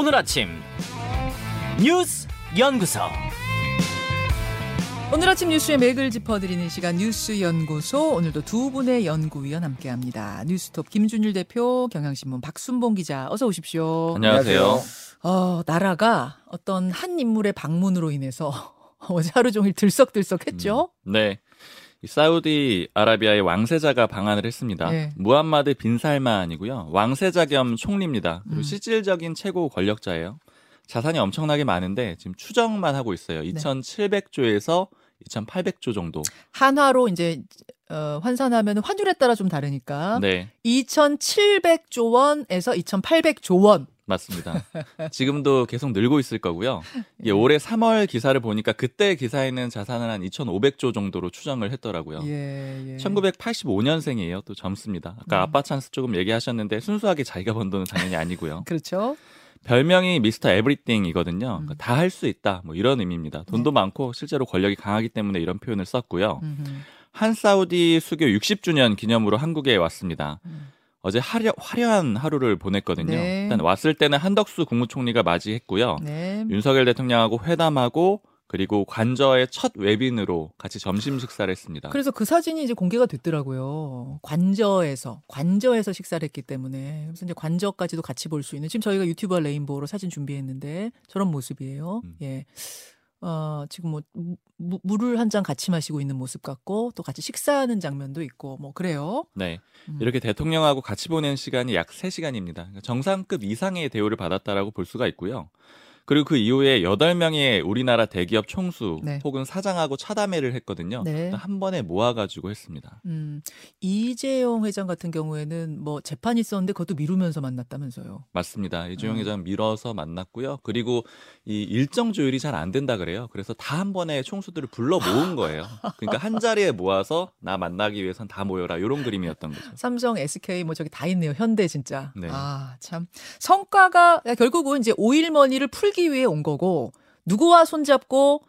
[0.00, 0.48] 오늘 아침
[1.78, 2.26] 뉴스
[2.58, 3.00] 연구소
[5.12, 10.42] 오늘 아침 뉴스의 맥을 짚어드리는 시간 뉴스 연구소 오늘도 두 분의 연구위원 함께합니다.
[10.46, 14.14] 뉴스톱 김준일 대표, 경향신문 박순봉 기자 어서 오십시오.
[14.14, 14.80] 안녕하세요.
[15.22, 18.74] 어, 나라가 어떤 한 인물의 방문으로 인해서
[19.06, 20.88] 어제 하루 종일 들썩들썩했죠.
[21.08, 21.40] 음, 네.
[22.06, 24.90] 사우디 아라비아의 왕세자가 방한을 했습니다.
[24.90, 25.12] 네.
[25.16, 26.88] 무함마드 빈 살만이고요.
[26.90, 28.42] 왕세자 겸 총리입니다.
[28.44, 28.62] 그리고 음.
[28.62, 30.38] 실질적인 최고 권력자예요.
[30.86, 33.42] 자산이 엄청나게 많은데 지금 추정만 하고 있어요.
[33.42, 33.52] 네.
[33.52, 34.88] 2,700조에서
[35.28, 36.22] 2,800조 정도.
[36.52, 37.42] 한화로 이제
[37.90, 43.86] 어, 환산하면 환율에 따라 좀 다르니까 네, 2,700조 원에서 2,800조 원.
[44.10, 44.62] 맞습니다.
[45.10, 46.82] 지금도 계속 늘고 있을 거고요.
[46.94, 47.02] 네.
[47.20, 52.20] 이게 올해 3월 기사를 보니까 그때 기사에는 자산을 한 2,500조 정도로 추정을 했더라고요.
[52.24, 52.96] 예, 예.
[52.98, 54.44] 1985년생이에요.
[54.44, 55.16] 또 젊습니다.
[55.20, 55.42] 아까 음.
[55.42, 58.64] 아빠 찬스 조금 얘기하셨는데 순수하게 자기가 번 돈은 당연히 아니고요.
[58.68, 59.16] 그렇죠.
[59.64, 61.66] 별명이 미스터 에브리띵이거든요.
[61.68, 61.74] 음.
[61.78, 62.62] 다할 수 있다.
[62.64, 63.44] 뭐 이런 의미입니다.
[63.44, 66.40] 돈도 많고 실제로 권력이 강하기 때문에 이런 표현을 썼고요.
[66.42, 66.64] 음흠.
[67.12, 70.40] 한 사우디 수교 60주년 기념으로 한국에 왔습니다.
[70.46, 70.68] 음.
[71.02, 73.16] 어제 화려, 화려한 하루를 보냈거든요.
[73.16, 73.44] 네.
[73.44, 75.96] 일단 왔을 때는 한덕수 국무총리가 맞이했고요.
[76.02, 76.44] 네.
[76.50, 81.88] 윤석열 대통령하고 회담하고 그리고 관저의 첫 외빈으로 같이 점심 식사를 했습니다.
[81.90, 84.18] 그래서 그 사진이 이제 공개가 됐더라고요.
[84.22, 89.38] 관저에서 관저에서 식사를 했기 때문에 그래서 이제 관저까지도 같이 볼 수 있는 지금 저희가 유튜브와
[89.40, 92.00] 레인보우로 사진 준비했는데 저런 모습이에요.
[92.04, 92.16] 음.
[92.22, 92.44] 예.
[93.22, 94.00] 어, 지금 뭐
[94.56, 98.72] 무, 물을 한 잔 같이 마시고 있는 모습 같고 또 같이 식사하는 장면도 있고 뭐
[98.72, 99.24] 그래요.
[99.34, 99.60] 네.
[99.88, 99.98] 음.
[100.00, 102.82] 이렇게 대통령하고 같이 보낸 시간이 약 3시간입니다.
[102.82, 105.48] 정상급 이상의 대우를 받았다라고 볼 수가 있고요.
[106.04, 109.18] 그리고 그 이후에 8명의 우리나라 대기업 총수 네.
[109.24, 111.02] 혹은 사장하고 차담회를 했거든요.
[111.04, 111.30] 네.
[111.30, 113.00] 한 번에 모아가지고 했습니다.
[113.06, 113.42] 음,
[113.80, 118.24] 이재용 회장 같은 경우에는 뭐 재판이 있었는데 그것도 미루면서 만났다면서요.
[118.32, 118.86] 맞습니다.
[118.88, 119.20] 이주영 음.
[119.20, 120.58] 회장 밀어서 만났고요.
[120.62, 121.04] 그리고
[121.44, 123.28] 이 일정 조율이 잘 안 된다 그래요.
[123.32, 125.64] 그래서 다 한 번에 총수들을 불러 모은 거예요.
[125.96, 128.76] 그러니까 한 자리에 모아서 나 만나기 위해선 다 모여라.
[128.76, 129.70] 이런 그림이었던 거죠.
[129.74, 131.32] 삼성, SK 뭐 저기 다 있네요.
[131.34, 132.12] 현대 진짜.
[132.14, 132.28] 네.
[132.30, 133.06] 아, 참.
[133.38, 136.92] 성과가 결국은 이제 오일머니를 풀기 위해 온 거고
[137.26, 138.42] 누구와 손잡고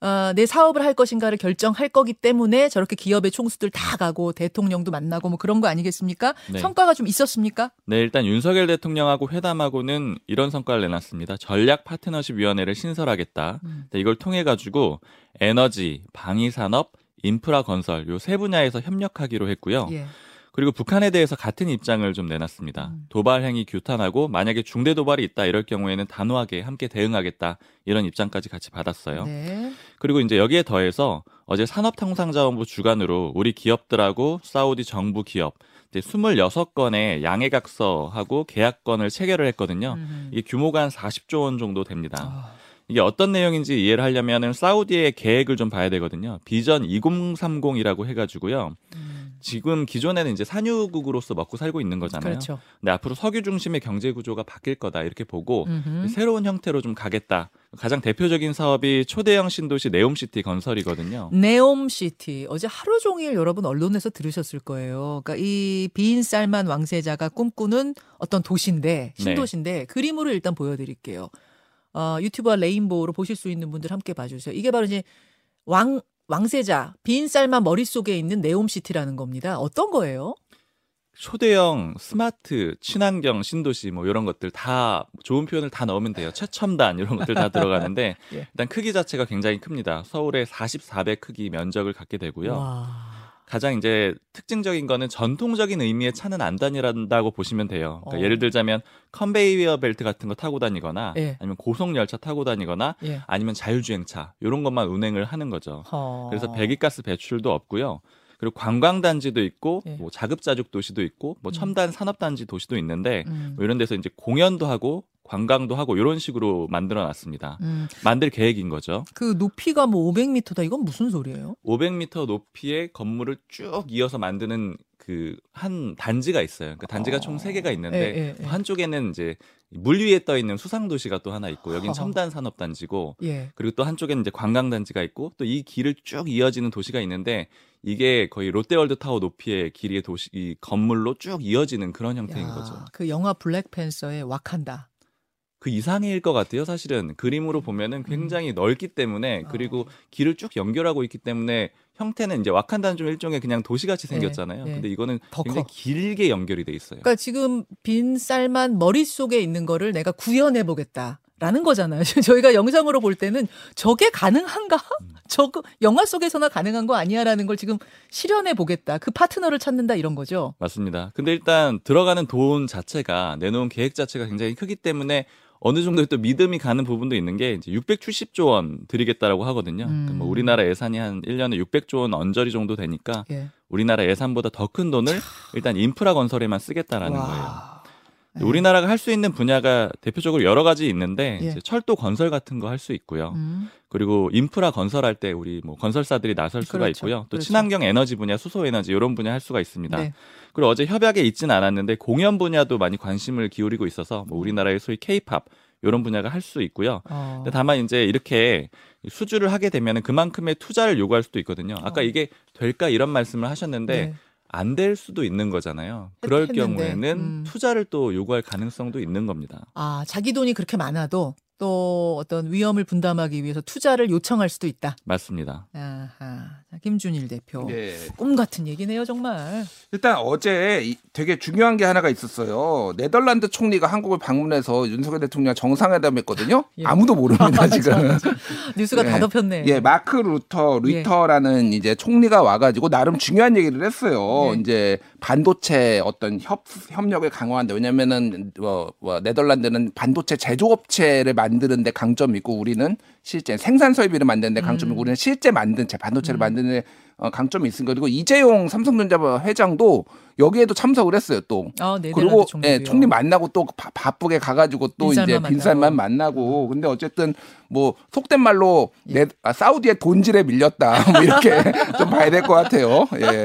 [0.00, 5.30] 어, 내 사업을 할 것인가를 결정할 거기 때문에 저렇게 기업의 총수들 다 가고 대통령도 만나고
[5.30, 6.34] 뭐 그런 거 아니겠습니까?
[6.52, 6.58] 네.
[6.58, 7.70] 성과가 좀 있었습니까?
[7.86, 11.38] 네, 일단 윤석열 대통령하고 회담하고는 이런 성과를 내놨습니다.
[11.38, 13.60] 전략 파트너십 위원회를 신설하겠다.
[13.64, 13.84] 음.
[13.90, 15.00] 네, 이걸 통해 가지고
[15.40, 19.88] 에너지, 방위 산업, 인프라 건설 요 세 분야에서 협력하기로 했고요.
[19.92, 20.04] 예.
[20.54, 22.92] 그리고 북한에 대해서 같은 입장을 좀 내놨습니다.
[22.92, 23.06] 음.
[23.08, 28.70] 도발 행위 규탄하고 만약에 중대 도발이 있다 이럴 경우에는 단호하게 함께 대응하겠다 이런 입장까지 같이
[28.70, 29.24] 받았어요.
[29.24, 29.72] 네.
[29.98, 35.54] 그리고 이제 여기에 더해서 어제 산업통상자원부 주관으로 우리 기업들하고 사우디 정부 기업
[35.90, 39.94] 이제 26건의 양해각서하고 계약건을 체결을 했거든요.
[39.98, 40.28] 음.
[40.30, 42.18] 이게 규모가 한 40조 원 정도 됩니다.
[42.20, 42.54] 아,
[42.86, 46.38] 이게 어떤 내용인지 이해를 하려면은 사우디의 계획을 좀 봐야 되거든요.
[46.44, 48.76] 비전 2030이라고 해가지고요.
[48.94, 49.03] 음.
[49.44, 52.30] 지금 기존에는 이제 산유국으로서 먹고 살고 있는 거잖아요.
[52.30, 52.58] 그렇죠.
[52.80, 56.08] 근데 앞으로 석유 중심의 경제 구조가 바뀔 거다 이렇게 보고 음흠.
[56.08, 57.50] 새로운 형태로 좀 가겠다.
[57.76, 61.28] 가장 대표적인 사업이 초대형 신도시 네옴시티 건설이거든요.
[61.30, 65.20] 네옴시티 어제 하루 종일 여러분 언론에서 들으셨을 거예요.
[65.22, 71.28] 그러니까 이 빈 살만 왕세자가 꿈꾸는 어떤 도시인데 신도시인데 그림으로 일단 보여드릴게요.
[71.92, 74.54] 어, 유튜브와 레인보우로 보실 수 있는 분들 함께 봐주세요.
[74.54, 75.02] 이게 바로 이제
[75.66, 79.58] 왕 왕세자 빈 살만 머릿속에 있는 네옴시티라는 겁니다.
[79.58, 80.34] 어떤 거예요?
[81.16, 86.32] 초대형 스마트 친환경 신도시 뭐 이런 것들 다 좋은 표현을 다 넣으면 돼요.
[86.32, 88.48] 최첨단 이런 것들 다 들어가는데 예.
[88.52, 90.02] 일단 크기 자체가 굉장히 큽니다.
[90.06, 92.52] 서울의 44배 크기 면적을 갖게 되고요.
[92.56, 93.13] 와.
[93.46, 98.00] 가장 이제 특징적인 거는 전통적인 의미의 차는 안 다니란다고 보시면 돼요.
[98.04, 98.24] 그러니까 어.
[98.24, 98.80] 예를 들자면
[99.12, 101.36] 컨베이어 벨트 같은 거 타고 다니거나 예.
[101.38, 103.20] 아니면 고속 열차 타고 다니거나 예.
[103.26, 105.84] 아니면 자율주행차 이런 것만 운행을 하는 거죠.
[105.92, 106.28] 허.
[106.30, 108.00] 그래서 배기가스 배출도 없고요.
[108.38, 109.96] 그리고 관광단지도 있고 예.
[109.96, 111.52] 뭐 자급자족 도시도 있고 뭐 음.
[111.52, 113.52] 첨단 산업단지 도시도 있는데 음.
[113.56, 117.58] 뭐 이런 데서 이제 공연도 하고 관광도 하고 이런 식으로 만들어 놨습니다.
[117.62, 117.88] 음.
[118.04, 119.04] 만들 계획인 거죠.
[119.14, 120.64] 그 높이가 뭐 500m다.
[120.64, 121.56] 이건 무슨 소리예요?
[121.64, 126.74] 500m 높이의 건물을 쭉 이어서 만드는 그 한 단지가 있어요.
[126.78, 127.20] 그 단지가 어.
[127.20, 128.44] 총 3개가 있는데 예, 예, 예.
[128.44, 129.36] 한쪽에는 이제
[129.70, 131.92] 물 위에 떠 있는 수상 도시가 또 하나 있고 여긴.
[131.94, 133.50] 첨단 산업 단지고 예.
[133.54, 137.48] 그리고 또 한쪽에는 이제 관광 단지가 있고 또 이 길을 쭉 이어지는 도시가 있는데
[137.82, 142.84] 이게 거의 롯데월드 타워 높이의 길이의 도시 이 건물로 쭉 이어지는 그런 형태인 야, 거죠.
[142.92, 144.88] 그 영화 블랙팬서의 와칸다.
[145.64, 146.66] 그 이상일 것 같아요.
[146.66, 149.48] 사실은 그림으로 보면은 굉장히 넓기 때문에 어.
[149.50, 154.64] 그리고 길을 쭉 연결하고 있기 때문에 형태는 이제 와칸다는 좀 일종의 그냥 도시같이 네, 생겼잖아요.
[154.64, 154.72] 네.
[154.74, 155.72] 근데 이거는 더 굉장히 커.
[155.72, 157.00] 길게 연결이 돼 있어요.
[157.00, 161.20] 그러니까 지금 빈 쌀만 머릿속에 있는 거를 내가 구현해 보겠다.
[161.40, 162.02] 라는 거잖아요.
[162.22, 164.76] 저희가 영상으로 볼 때는 저게 가능한가?
[165.28, 167.78] 저거 영화 속에서나 가능한 거 아니야라는 걸 지금
[168.10, 168.98] 실현해 보겠다.
[168.98, 170.54] 그 파트너를 찾는다 이런 거죠.
[170.58, 171.10] 맞습니다.
[171.14, 175.26] 근데 일단 들어가는 돈 자체가 내놓은 계획 자체가 굉장히 크기 때문에
[175.66, 179.86] 어느 정도 또 믿음이 가는 부분도 있는 게 이제 670조 원 드리겠다라고 하거든요.
[179.86, 180.30] 그러니까 뭐 음.
[180.30, 183.48] 우리나라 예산이 한 1년에 600조 원 언저리 정도 되니까 예.
[183.70, 185.18] 우리나라 예산보다 더 큰 돈을
[185.54, 187.73] 일단 인프라 건설에만 쓰겠다라는 거예요.
[188.34, 188.40] 와.
[188.40, 188.44] 네.
[188.44, 191.54] 우리나라가 할 수 있는 분야가 대표적으로 여러 가지 있는데 예.
[191.62, 193.32] 철도 건설 같은 거 할 수 있고요.
[193.36, 193.68] 음.
[193.88, 197.06] 그리고 인프라 건설할 때 우리 뭐 건설사들이 나설 수가 그렇죠.
[197.06, 197.20] 있고요.
[197.24, 197.46] 또 그렇죠.
[197.46, 199.96] 친환경 에너지 분야, 수소 에너지 이런 분야 할 수가 있습니다.
[199.96, 200.12] 네.
[200.52, 205.44] 그리고 어제 협약에 있지는 않았는데 공연 분야도 많이 관심을 기울이고 있어서 뭐 우리나라의 소위 K-팝
[205.82, 207.02] 이런 분야가 할 수 있고요.
[207.08, 207.34] 어.
[207.44, 208.68] 근데 다만 이제 이렇게
[209.08, 211.76] 수주를 하게 되면 그만큼의 투자를 요구할 수도 있거든요.
[211.82, 212.04] 아까 어.
[212.04, 214.14] 이게 될까 이런 말씀을 하셨는데 네.
[214.54, 216.10] 안 될 수도 있는 거잖아요.
[216.20, 217.44] 그럴 했는데, 경우에는 음.
[217.46, 219.66] 투자를 또 요구할 가능성도 있는 겁니다.
[219.74, 224.96] 아, 자기 돈이 그렇게 많아도 또 어떤 위험을 분담하기 위해서 투자를 요청할 수도 있다.
[225.04, 225.68] 맞습니다.
[225.72, 226.48] 아하.
[226.70, 227.64] 자, 김준일 대표.
[227.68, 227.96] 네.
[228.16, 229.64] 꿈 같은 얘기네요, 정말.
[229.94, 232.92] 일단 어제 이- 되게 중요한 게 하나가 있었어요.
[232.96, 236.64] 네덜란드 총리가 한국을 방문해서 윤석열 대통령 정상회담했거든요.
[236.78, 236.84] 예.
[236.84, 238.18] 아무도 모릅니다 지금.
[238.76, 239.20] 뉴스가 다 예.
[239.20, 239.64] 덮였네.
[239.68, 244.52] 예, 마크 루터 루이터라는 이제 총리가 와가지고 나름 중요한 얘기를 했어요.
[244.56, 244.58] 예.
[244.58, 247.74] 이제 반도체 어떤 협 협력을 강화한다.
[247.74, 254.90] 왜냐면은 뭐, 뭐 네덜란드는 반도체 제조업체를 만드는데 강점이 있고 우리는 실제 생산 설비를 만드는데 강점이
[254.92, 254.98] 음.
[254.98, 256.82] 우리는 실제 만든 제 반도체를 만드는 데 어,
[257.18, 260.04] 강점이 있으니까 그리고 이재용 삼성전자 회장도
[260.38, 261.66] 여기에도 참석을 했어요 또.
[261.80, 262.44] 아, 네덜란드 그리고.
[262.64, 267.34] 예, 총리 만나고 또 바, 바쁘게 가가지고 또 이제 빈살만 만나고 근데 어쨌든
[267.68, 269.24] 뭐 속된 말로 예.
[269.24, 271.50] 내, 아, 사우디의 돈질에 밀렸다 뭐 이렇게
[271.98, 273.06] 좀 봐야 될 것 같아요.
[273.20, 273.44] 예.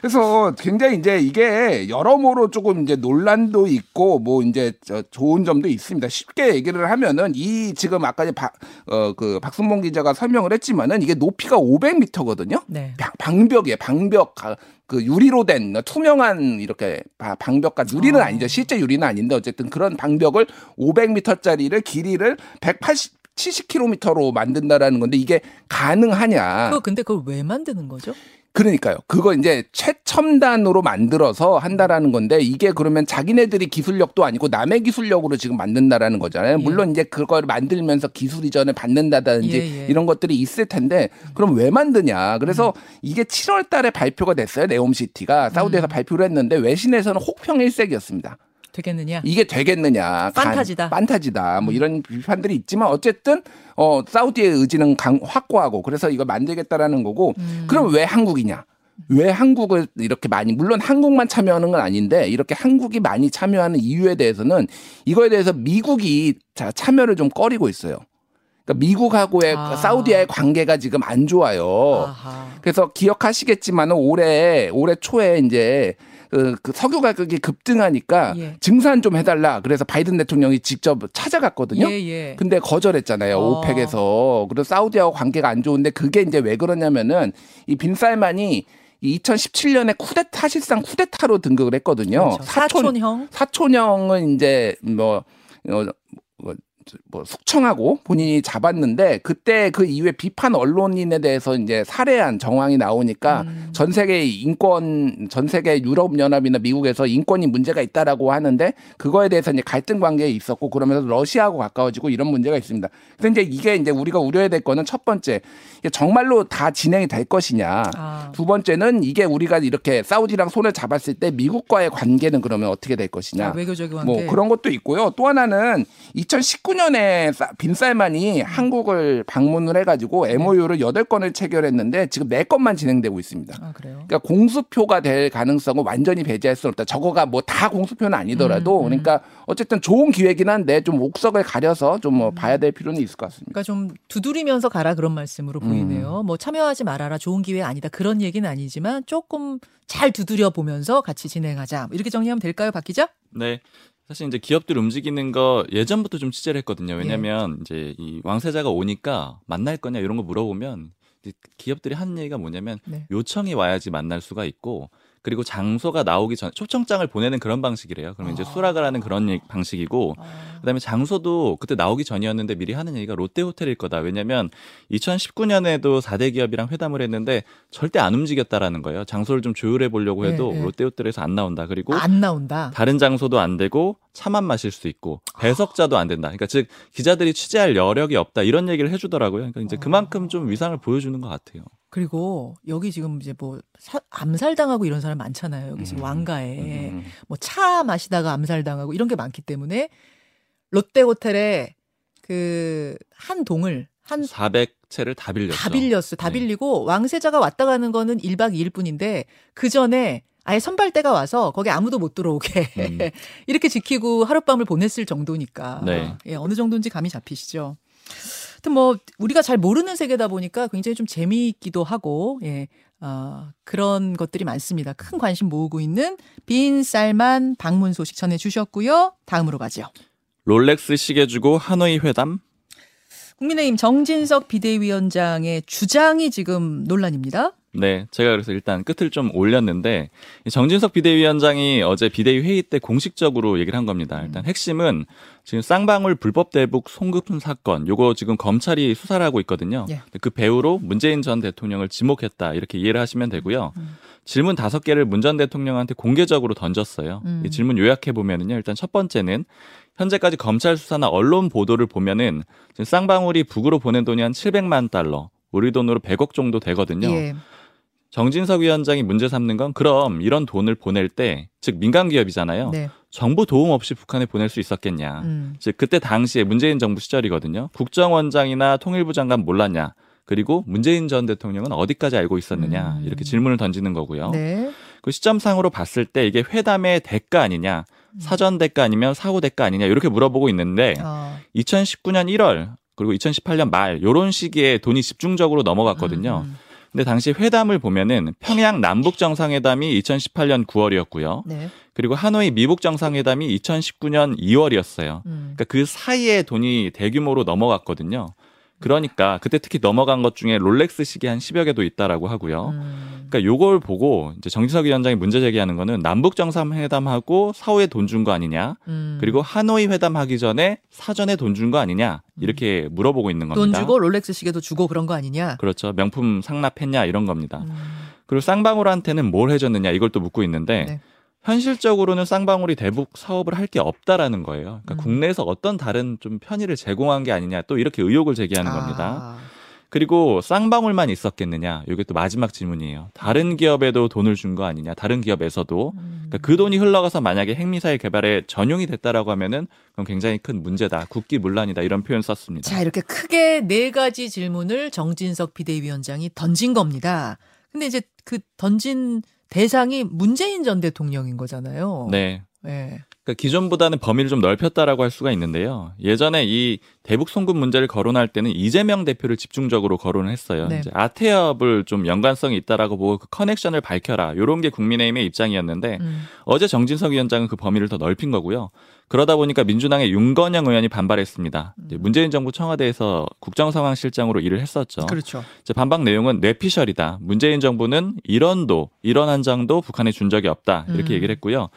[0.00, 6.08] 그래서 굉장히 이제 이게 여러모로 조금 이제 논란도 있고 뭐 이제 저 좋은 점도 있습니다.
[6.08, 12.62] 쉽게 얘기를 하면은 이 지금 아까 박어그 박순봉 기자가 설명을 했지만은 이게 높이가 500m거든요.
[12.66, 12.94] 네.
[12.98, 13.76] 방- 방벽이에요.
[13.78, 14.56] 방벽 가-
[14.90, 18.24] 그 유리로 된 투명한 이렇게 바- 방벽과 유리는 어.
[18.24, 18.48] 아니죠.
[18.48, 20.46] 실제 유리는 아닌데 어쨌든 그런 방벽을
[20.76, 26.70] 500m짜리를 길이를 180 70km로 만든다라는 건데 이게 가능하냐?
[26.70, 28.12] 그거 근데 그걸 왜 만드는 거죠?
[28.52, 28.96] 그러니까요.
[29.06, 36.18] 그거 이제 최첨단으로 만들어서 한다라는 건데 이게 그러면 자기네들이 기술력도 아니고 남의 기술력으로 지금 만든다라는
[36.18, 36.58] 거잖아요.
[36.58, 36.62] 예.
[36.62, 39.86] 물론 이제 그걸 만들면서 기술 이전을 받는다든지 예, 예.
[39.86, 42.38] 이런 것들이 있을 텐데 그럼 왜 만드냐.
[42.38, 42.80] 그래서 음.
[43.02, 44.66] 이게 7월 달에 발표가 됐어요.
[44.66, 48.36] 네옴시티가 사우디에서 발표를 했는데 외신에서는 혹평 일색이었습니다.
[48.72, 49.22] 되겠느냐?
[49.24, 50.30] 이게 되겠느냐.
[50.30, 50.90] 간- 판타지다.
[50.90, 51.58] 판타지다.
[51.60, 51.64] 음.
[51.64, 53.42] 뭐 이런 비판들이 있지만 어쨌든
[53.76, 57.64] 어 사우디의 의지는 강, 확고하고 그래서 이걸 만들겠다라는 거고 음.
[57.68, 58.64] 그럼 왜 한국이냐?
[59.08, 64.66] 왜 한국을 이렇게 많이 물론 한국만 참여하는 건 아닌데 이렇게 한국이 많이 참여하는 이유에 대해서는
[65.06, 67.96] 이거에 대해서 미국이 자, 참여를 좀 꺼리고 있어요.
[68.64, 69.76] 그러니까 미국하고의 아.
[69.76, 72.04] 사우디와의 관계가 지금 안 좋아요.
[72.08, 72.48] 아하.
[72.60, 75.94] 그래서 기억하시겠지만 올해 올해 초에 이제
[76.30, 78.56] 그, 그 석유 가격이 급등하니까 예.
[78.60, 79.60] 증산 좀 해달라.
[79.60, 81.90] 그래서 바이든 대통령이 직접 찾아갔거든요.
[81.90, 82.36] 예, 예.
[82.38, 83.36] 근데 거절했잖아요.
[83.36, 83.58] 어.
[83.60, 84.46] 오펙에서.
[84.48, 87.32] 그리고 사우디하고 관계가 안 좋은데 그게 이제 왜 그러냐면은
[87.66, 88.64] 이 빈살만이
[89.02, 92.36] 이 2017년에 쿠데 사실상 쿠데타로 등극을 했거든요.
[92.36, 92.42] 그렇죠.
[92.42, 93.28] 사촌형.
[93.30, 95.24] 사촌형은 이제 뭐,
[95.68, 95.84] 어,
[96.38, 96.54] 뭐,
[97.10, 103.70] 뭐 숙청하고 본인이 잡았는데 그때 그 이후에 비판 언론인에 대해서 이제 살해한 정황이 나오니까 음.
[103.72, 109.62] 전 세계 인권 전 세계 유럽 연합이나 미국에서 인권이 문제가 있다라고 하는데 그거에 대해서 이제
[109.64, 112.88] 갈등 관계에 있었고 그러면서 러시아하고 가까워지고 이런 문제가 있습니다.
[113.20, 115.40] 근데 이제 이게 이제 우리가 우려해야 될 거는 첫 번째
[115.92, 117.82] 정말로 다 진행이 될 것이냐.
[117.96, 118.32] 아.
[118.32, 123.48] 두 번째는 이게 우리가 이렇게 사우디랑 손을 잡았을 때 미국과의 관계는 그러면 어떻게 될 것이냐.
[123.48, 124.04] 아, 외교적 관계.
[124.04, 125.12] 뭐 그런 것도 있고요.
[125.16, 125.84] 또 하나는
[126.16, 133.54] 2019년 에 빈살만이 한국을 방문을 해가지고 MOU를 8건을 체결했는데 지금 4건만 진행되고 있습니다.
[133.60, 134.04] 아, 그래요.
[134.06, 136.84] 그러니까 공수표가 될 가능성은 완전히 배제할 수 없다.
[136.84, 138.88] 저거가 뭐 다 공수표는 아니더라도 음, 음.
[138.88, 143.50] 그러니까 어쨌든 좋은 기회긴 한데 좀 옥석을 가려서 좀뭐 봐야 될 필요는 있을 것 같습니다.
[143.50, 145.68] 그러니까 좀 두드리면서 가라 그런 말씀으로 음.
[145.68, 146.22] 보이네요.
[146.22, 149.58] 뭐 참여하지 말아라 좋은 기회 아니다 그런 얘기는 아니지만 조금
[149.88, 153.08] 잘 두드려 보면서 같이 진행하자 뭐 이렇게 정리하면 될까요, 박 기자?
[153.30, 153.60] 네.
[154.10, 156.94] 사실 이제 기업들 움직이는 거 예전부터 좀 취재를 했거든요.
[156.94, 156.98] 예.
[156.98, 160.90] 왜냐면 이제 이 왕세자가 오니까 만날 거냐 이런 거 물어보면
[161.56, 163.06] 기업들이 하는 얘기가 뭐냐면 네.
[163.12, 164.90] 요청이 와야지 만날 수가 있고
[165.22, 168.14] 그리고 장소가 나오기 전 초청장을 보내는 그런 방식이래요.
[168.14, 168.50] 그러면 이제 아.
[168.50, 170.58] 수락을 하는 그런 방식이고 아.
[170.60, 173.98] 그다음에 장소도 그때 나오기 전이었는데 미리 하는 얘기가 롯데 호텔일 거다.
[173.98, 174.48] 왜냐면
[174.90, 179.04] 2019년에도 4대 기업이랑 회담을 했는데 절대 안 움직였다라는 거예요.
[179.04, 180.64] 장소를 좀 조율해 보려고 해도 네, 네.
[180.64, 181.66] 롯데 호텔에서 안 나온다.
[181.66, 182.70] 그리고 안 나온다.
[182.74, 186.28] 다른 장소도 안 되고 차만 마실 수 있고 배석자도 안 된다.
[186.28, 189.40] 그러니까 즉 기자들이 취재할 여력이 없다 이런 얘기를 해 주더라고요.
[189.40, 191.64] 그러니까 이제 그만큼 좀 위상을 보여주는 것 같아요.
[191.90, 195.72] 그리고 여기 지금 이제 뭐 사- 암살당하고 이런 사람 많잖아요.
[195.72, 196.04] 여기 지금 음.
[196.04, 197.04] 왕가에 음.
[197.28, 199.88] 뭐차 마시다가 암살당하고 이런 게 많기 때문에
[200.70, 201.74] 롯데 호텔에
[202.22, 205.56] 그 한 동을 한 400채를 다 빌렸죠.
[205.56, 206.16] 다 빌렸어.
[206.16, 206.38] 다 네.
[206.38, 211.98] 빌리고 왕세자가 왔다 가는 거는 1박 2일 뿐인데 그 전에 아예 선발대가 와서 거기 아무도
[211.98, 212.98] 못 들어오게 음.
[213.46, 216.14] 이렇게 지키고 하룻밤을 보냈을 정도니까 네.
[216.26, 217.76] 예, 어느 정도인지 감이 잡히시죠.
[218.60, 222.68] 하여튼 뭐 우리가 잘 모르는 세계다 보니까 굉장히 좀 재미있기도 하고 예.
[223.00, 224.92] 어, 그런 것들이 많습니다.
[224.92, 229.14] 큰 관심 모으고 있는 빈 쌀만 방문 소식 전해 주셨고요.
[229.24, 229.84] 다음으로 가죠.
[230.44, 232.40] 롤렉스 시계 주고 하노이 회담.
[233.38, 237.52] 국민의힘 정진석 비대위원장의 주장이 지금 논란입니다.
[237.72, 240.10] 네, 제가 그래서 일단 끝을 좀 올렸는데
[240.44, 244.20] 이 정진석 비대위원장이 어제 비대위 회의 때 공식적으로 얘기를 한 겁니다.
[244.24, 245.04] 일단 핵심은
[245.44, 249.86] 지금 쌍방울 불법 대북 송금 사건 요거 지금 검찰이 수사를 하고 있거든요.
[249.88, 250.00] 예.
[250.20, 253.72] 그 배우로 문재인 전 대통령을 지목했다 이렇게 이해를 하시면 되고요.
[254.24, 257.22] 질문 다섯 개를 문 전 대통령한테 공개적으로 던졌어요.
[257.24, 257.42] 음.
[257.44, 258.54] 이 질문 요약해 보면은요.
[258.54, 259.44] 일단 첫 번째는
[259.96, 265.72] 현재까지 검찰 수사나 언론 보도를 보면은 지금 쌍방울이 북으로 보낸 돈이 한 700만 달러, 우리
[265.72, 267.08] 돈으로 100억 정도 되거든요.
[267.10, 267.34] 예.
[268.10, 272.70] 정진석 위원장이 문제 삼는 건 그럼 이런 돈을 보낼 때, 즉 민간 기업이잖아요.
[272.70, 272.90] 네.
[273.08, 275.22] 정부 도움 없이 북한에 보낼 수 있었겠냐.
[275.24, 275.54] 음.
[275.60, 277.70] 즉 그때 당시에 문재인 정부 시절이거든요.
[277.74, 279.94] 국정원장이나 통일부 장관 몰랐냐.
[280.24, 282.98] 그리고 문재인 전 대통령은 어디까지 알고 있었느냐.
[282.98, 283.06] 음.
[283.06, 284.30] 이렇게 질문을 던지는 거고요.
[284.30, 284.70] 네.
[285.02, 287.84] 그 시점상으로 봤을 때 이게 회담의 대가 아니냐,
[288.18, 291.38] 사전 대가 아니면 사후 대가 아니냐 이렇게 물어보고 있는데 어.
[291.54, 296.42] 2019년 1월 그리고 2018년 말 요런 시기에 돈이 집중적으로 넘어갔거든요.
[296.44, 296.56] 음, 음.
[296.92, 301.44] 근데 당시 회담을 보면은 평양 남북 정상회담이 2018년 9월이었고요.
[301.46, 301.70] 네.
[301.94, 305.22] 그리고 하노이 미북 정상회담이 2019년 2월이었어요.
[305.24, 305.54] 음.
[305.56, 308.34] 그러니까 그 사이에 돈이 대규모로 넘어갔거든요.
[308.80, 312.68] 그러니까 그때 특히 넘어간 것 중에 롤렉스 시계 한 10여 개도 있다라고 하고요.
[312.70, 313.26] 음.
[313.30, 318.32] 그러니까 요걸 보고 이제 정진석 위원장이 문제 제기하는 거는 남북 정상회담하고 사후에 돈 준 거
[318.32, 318.76] 아니냐.
[318.88, 319.18] 음.
[319.20, 322.22] 그리고 하노이 회담하기 전에 사전에 돈 준 거 아니냐.
[322.40, 323.60] 이렇게 물어보고 있는 겁니다.
[323.64, 325.56] 돈 주고 롤렉스 시계도 주고 그런 거 아니냐?
[325.58, 325.92] 그렇죠.
[325.92, 327.62] 명품 상납했냐 이런 겁니다.
[327.64, 327.74] 음.
[328.26, 331.00] 그리고 쌍방울한테는 뭘 해줬느냐 이걸 또 묻고 있는데 네.
[331.42, 334.80] 현실적으로는 쌍방울이 대북 사업을 할 게 없다라는 거예요.
[334.84, 334.96] 그러니까 음.
[334.96, 339.18] 국내에서 어떤 다른 좀 편의를 제공한 게 아니냐 또 이렇게 의혹을 제기하는 겁니다.
[339.36, 339.38] 아.
[339.90, 341.84] 그리고 쌍방울만 있었겠느냐?
[341.88, 343.10] 이게 또 마지막 질문이에요.
[343.14, 344.94] 다른 기업에도 돈을 준 거 아니냐?
[344.94, 346.26] 다른 기업에서도 음.
[346.28, 351.06] 그러니까 그 돈이 흘러가서 만약에 핵미사일 개발에 전용이 됐다라고 하면은 그건 굉장히 큰 문제다.
[351.08, 351.82] 국기문란이다.
[351.82, 352.68] 이런 표현 썼습니다.
[352.70, 357.38] 자, 이렇게 크게 네 가지 질문을 정진석 비대위원장이 던진 겁니다.
[357.72, 362.08] 근데 이제 그 던진 대상이 문재인 전 대통령인 거잖아요.
[362.10, 362.42] 네.
[362.62, 363.00] 네.
[363.30, 365.92] 그러니까 기존보다는 범위를 좀 넓혔다라고 할 수가 있는데요.
[366.02, 370.68] 예전에 이 대북 송금 문제를 거론할 때는 이재명 대표를 집중적으로 거론을 했어요.
[370.68, 370.80] 네.
[370.80, 374.36] 이제 아태협을 좀 연관성이 있다라고 보고 그 커넥션을 밝혀라.
[374.36, 376.24] 요런 게 국민의힘의 입장이었는데 음.
[376.44, 378.70] 어제 정진석 위원장은 그 범위를 더 넓힌 거고요.
[379.08, 381.74] 그러다 보니까 민주당의 윤건영 의원이 반발했습니다.
[381.86, 385.06] 이제 문재인 정부 청와대에서 국정상황실장으로 일을 했었죠.
[385.06, 385.42] 그렇죠.
[385.74, 387.18] 반박 내용은 뇌피셜이다.
[387.20, 390.86] 문재인 정부는 이런도 이런 한 장도 북한에 준 적이 없다.
[390.94, 391.16] 이렇게 음.
[391.16, 391.70] 얘기를 했고요.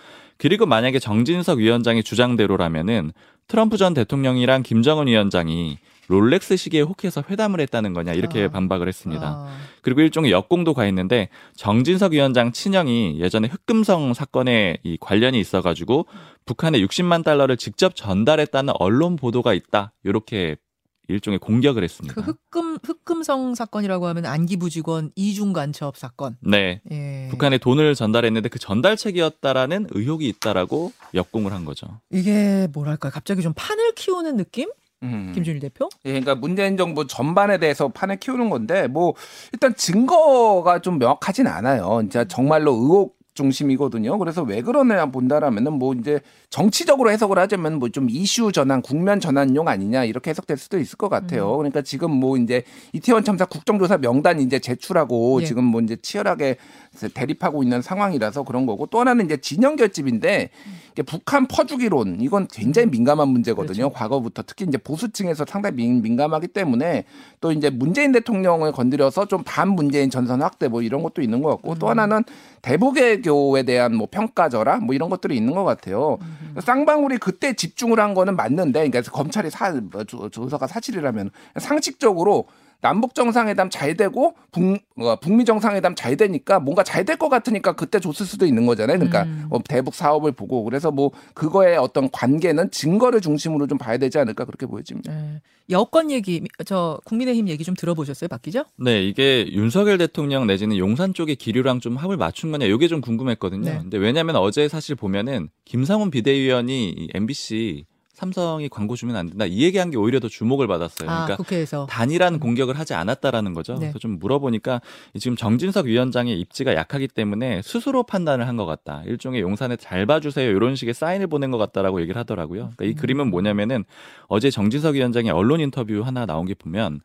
[0.44, 3.14] 그리고 만약에 정진석 위원장의 주장대로라면은
[3.48, 5.78] 트럼프 전 대통령이랑 김정은 위원장이
[6.10, 8.50] 롤렉스 시계에 혹해서 회담을 했다는 거냐 이렇게 아.
[8.50, 9.26] 반박을 했습니다.
[9.26, 9.58] 아.
[9.82, 16.08] 그리고 일종의 역공도 가했는데 정진석 위원장 친형이 예전에 흑금성 사건에 이 관련이 있어가지고
[16.46, 19.94] 북한에 60만 달러를 직접 전달했다는 언론 보도가 있다.
[20.04, 20.58] 이렇게
[21.08, 22.14] 일종의 공격을 했습니다.
[22.14, 26.38] 그 흑금 흑금성 사건이라고 하면 안기부 직원 이중 간첩 사건.
[26.42, 26.82] 네.
[26.92, 27.28] 예.
[27.30, 31.88] 북한에 돈을 전달했는데 그 전달책이었다라는 의혹이 있다라고 역공을 한 거죠.
[32.10, 34.70] 이게 뭐랄까 갑자기 좀 판을 키우는 느낌?
[35.04, 35.34] 음.
[35.36, 35.90] 김준일 대표?
[36.06, 39.14] 예, 그러니까 문재인 정부 전반에 대해서 판을 키우는 건데 뭐
[39.52, 42.00] 일단 증거가 좀 명확하진 않아요.
[42.04, 44.18] 진짜 정말로 의혹 중심이거든요.
[44.20, 49.68] 그래서 왜 그러냐 본다라면은 뭐 이제 정치적으로 해석을 하자면 뭐 좀 이슈 전환, 국면 전환용
[49.68, 51.56] 아니냐 이렇게 해석될 수도 있을 것 같아요.
[51.58, 52.64] 그러니까 지금 뭐 이제
[52.94, 55.46] 이태원 참사 국정조사 명단 이제 제출하고 예.
[55.46, 56.58] 지금 뭐 이제 치열하게
[57.14, 60.50] 대립하고 있는 상황이라서 그런 거고 또 하나는 이제 진영 결집인데
[61.06, 63.90] 북한 퍼주기론 이건 굉장히 민감한 문제거든요.
[63.92, 67.06] 과거부터 특히 이제 보수층에서 상당히 민, 민감하기 때문에
[67.42, 71.50] 또 이제 문재인 대통령을 건드려서 좀 반 문재인 전선 확대 뭐 이런 것도 있는 것
[71.50, 72.24] 같고 또 하나는
[72.64, 76.18] 대북외교에 대한 뭐 평가절하 뭐 이런 것들이 있는 것 같아요.
[76.60, 81.30] 쌍방울이 그때 집중을 한 거는 맞는데, 그러니까 검찰이 사 뭐, 조- 조사가 사실이라면
[81.60, 82.46] 상식적으로
[82.84, 87.74] 남북 정상회담 잘 되고 북, 어, 북미 정상회담 잘 되니까 뭔가 잘 될 것 같으니까
[87.74, 89.00] 그때 줬을 수도 있는 거잖아요.
[89.00, 94.18] 그러니까 뭐 대북 사업을 보고 그래서 뭐 그거의 어떤 관계는 증거를 중심으로 좀 봐야 되지
[94.20, 95.12] 않을까 그렇게 보여집니다.
[95.14, 95.42] 네.
[95.70, 98.66] 여권 얘기 저 국민의힘 얘기 좀 들어보셨어요, 박 기자?
[98.78, 103.64] 네, 이게 윤석열 대통령 내지는 용산 쪽의 기류랑 좀 합을 맞춘 거냐, 이게 좀 궁금했거든요.
[103.64, 103.78] 네.
[103.82, 109.64] 근데 왜냐하면 어제 사실 보면은 김상훈 비대위원이 이 MBC 삼성이 광고 주면 안 된다 이
[109.64, 111.10] 얘기한 게 오히려 더 주목을 받았어요.
[111.10, 111.88] 아, 그러니까 국회에서.
[111.90, 113.74] 단일한 공격을 하지 않았다라는 거죠.
[113.74, 113.80] 네.
[113.80, 114.82] 그래서 좀 물어보니까
[115.20, 119.02] 지금 정진석 위원장의 입지가 약하기 때문에 스스로 판단을 한 것 같다.
[119.08, 122.72] 일종의 용산에 잘 봐주세요 이런 식의 사인을 보낸 것 같다라고 얘기를 하더라고요.
[122.76, 123.84] 그러니까 이 그림은 뭐냐면은
[124.28, 127.02] 어제 정진석 위원장의 언론 인터뷰 하나 나온 게 보면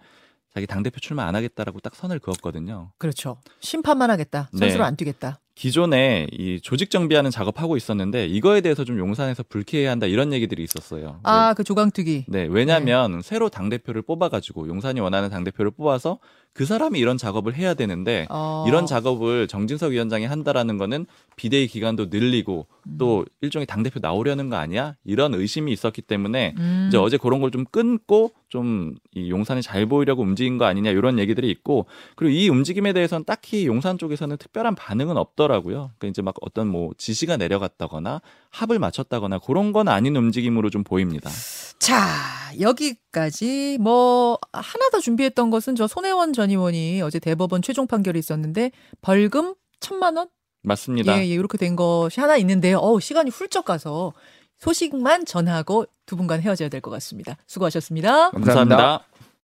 [0.53, 2.91] 자기 당 대표 출마 안 하겠다라고 딱 선을 그었거든요.
[2.99, 3.39] 그렇죠.
[3.61, 4.51] 심판만 하겠다.
[4.53, 4.59] 네.
[4.59, 5.41] 선수로 안 뛰겠다.
[5.59, 11.19] 기존에 이 조직 정비하는 작업하고 있었는데 이거에 대해서 좀 용산에서 불쾌해야 한다 이런 얘기들이 있었어요.
[11.25, 12.27] 아, 그 조강특위.
[12.29, 16.21] 네, 왜냐하면 새로 당 대표를 뽑아가지고 용산이 원하는 당 대표를 뽑아서
[16.59, 18.65] 그 사람이 이런 작업을 해야 되는데 어.
[18.67, 22.67] 이런 작업을 정진석 위원장이 한다라는 거는 비대위 기간도 늘리고
[22.99, 24.97] 또 일종의 당 대표 나오려는 거 아니야?
[25.05, 26.87] 이런 의심이 있었기 때문에 음.
[26.89, 31.19] 이제 어제 그런 걸 좀 끊고 좀 이 용산이 잘 보이려고 움직인 거 아니냐 이런
[31.19, 35.91] 얘기들이 있고 그리고 이 움직임에 대해서는 딱히 용산 쪽에서는 특별한 반응은 없더라고요.
[35.99, 38.21] 그러니까 이제 막 어떤 뭐 지시가 내려갔다거나
[38.51, 41.31] 합을 맞췄다거나 그런 건 아닌 움직임으로 좀 보입니다.
[41.79, 42.07] 자,
[42.61, 48.71] 여기까지 뭐 하나 더 준비했던 것은 저 손혜원 전 의원이 어제 대법원 최종 판결이 있었는데
[49.01, 50.29] 벌금 천만 원?
[50.63, 51.17] 맞습니다.
[51.17, 52.79] 예, 예, 이렇게 된 것이 하나 있는데요.
[52.79, 54.13] 어우, 시간이 훌쩍 가서
[54.59, 57.37] 소식만 전하고 두 분간 헤어져야 될 것 같습니다.
[57.47, 58.31] 수고하셨습니다.
[58.31, 59.05] 감사합니다.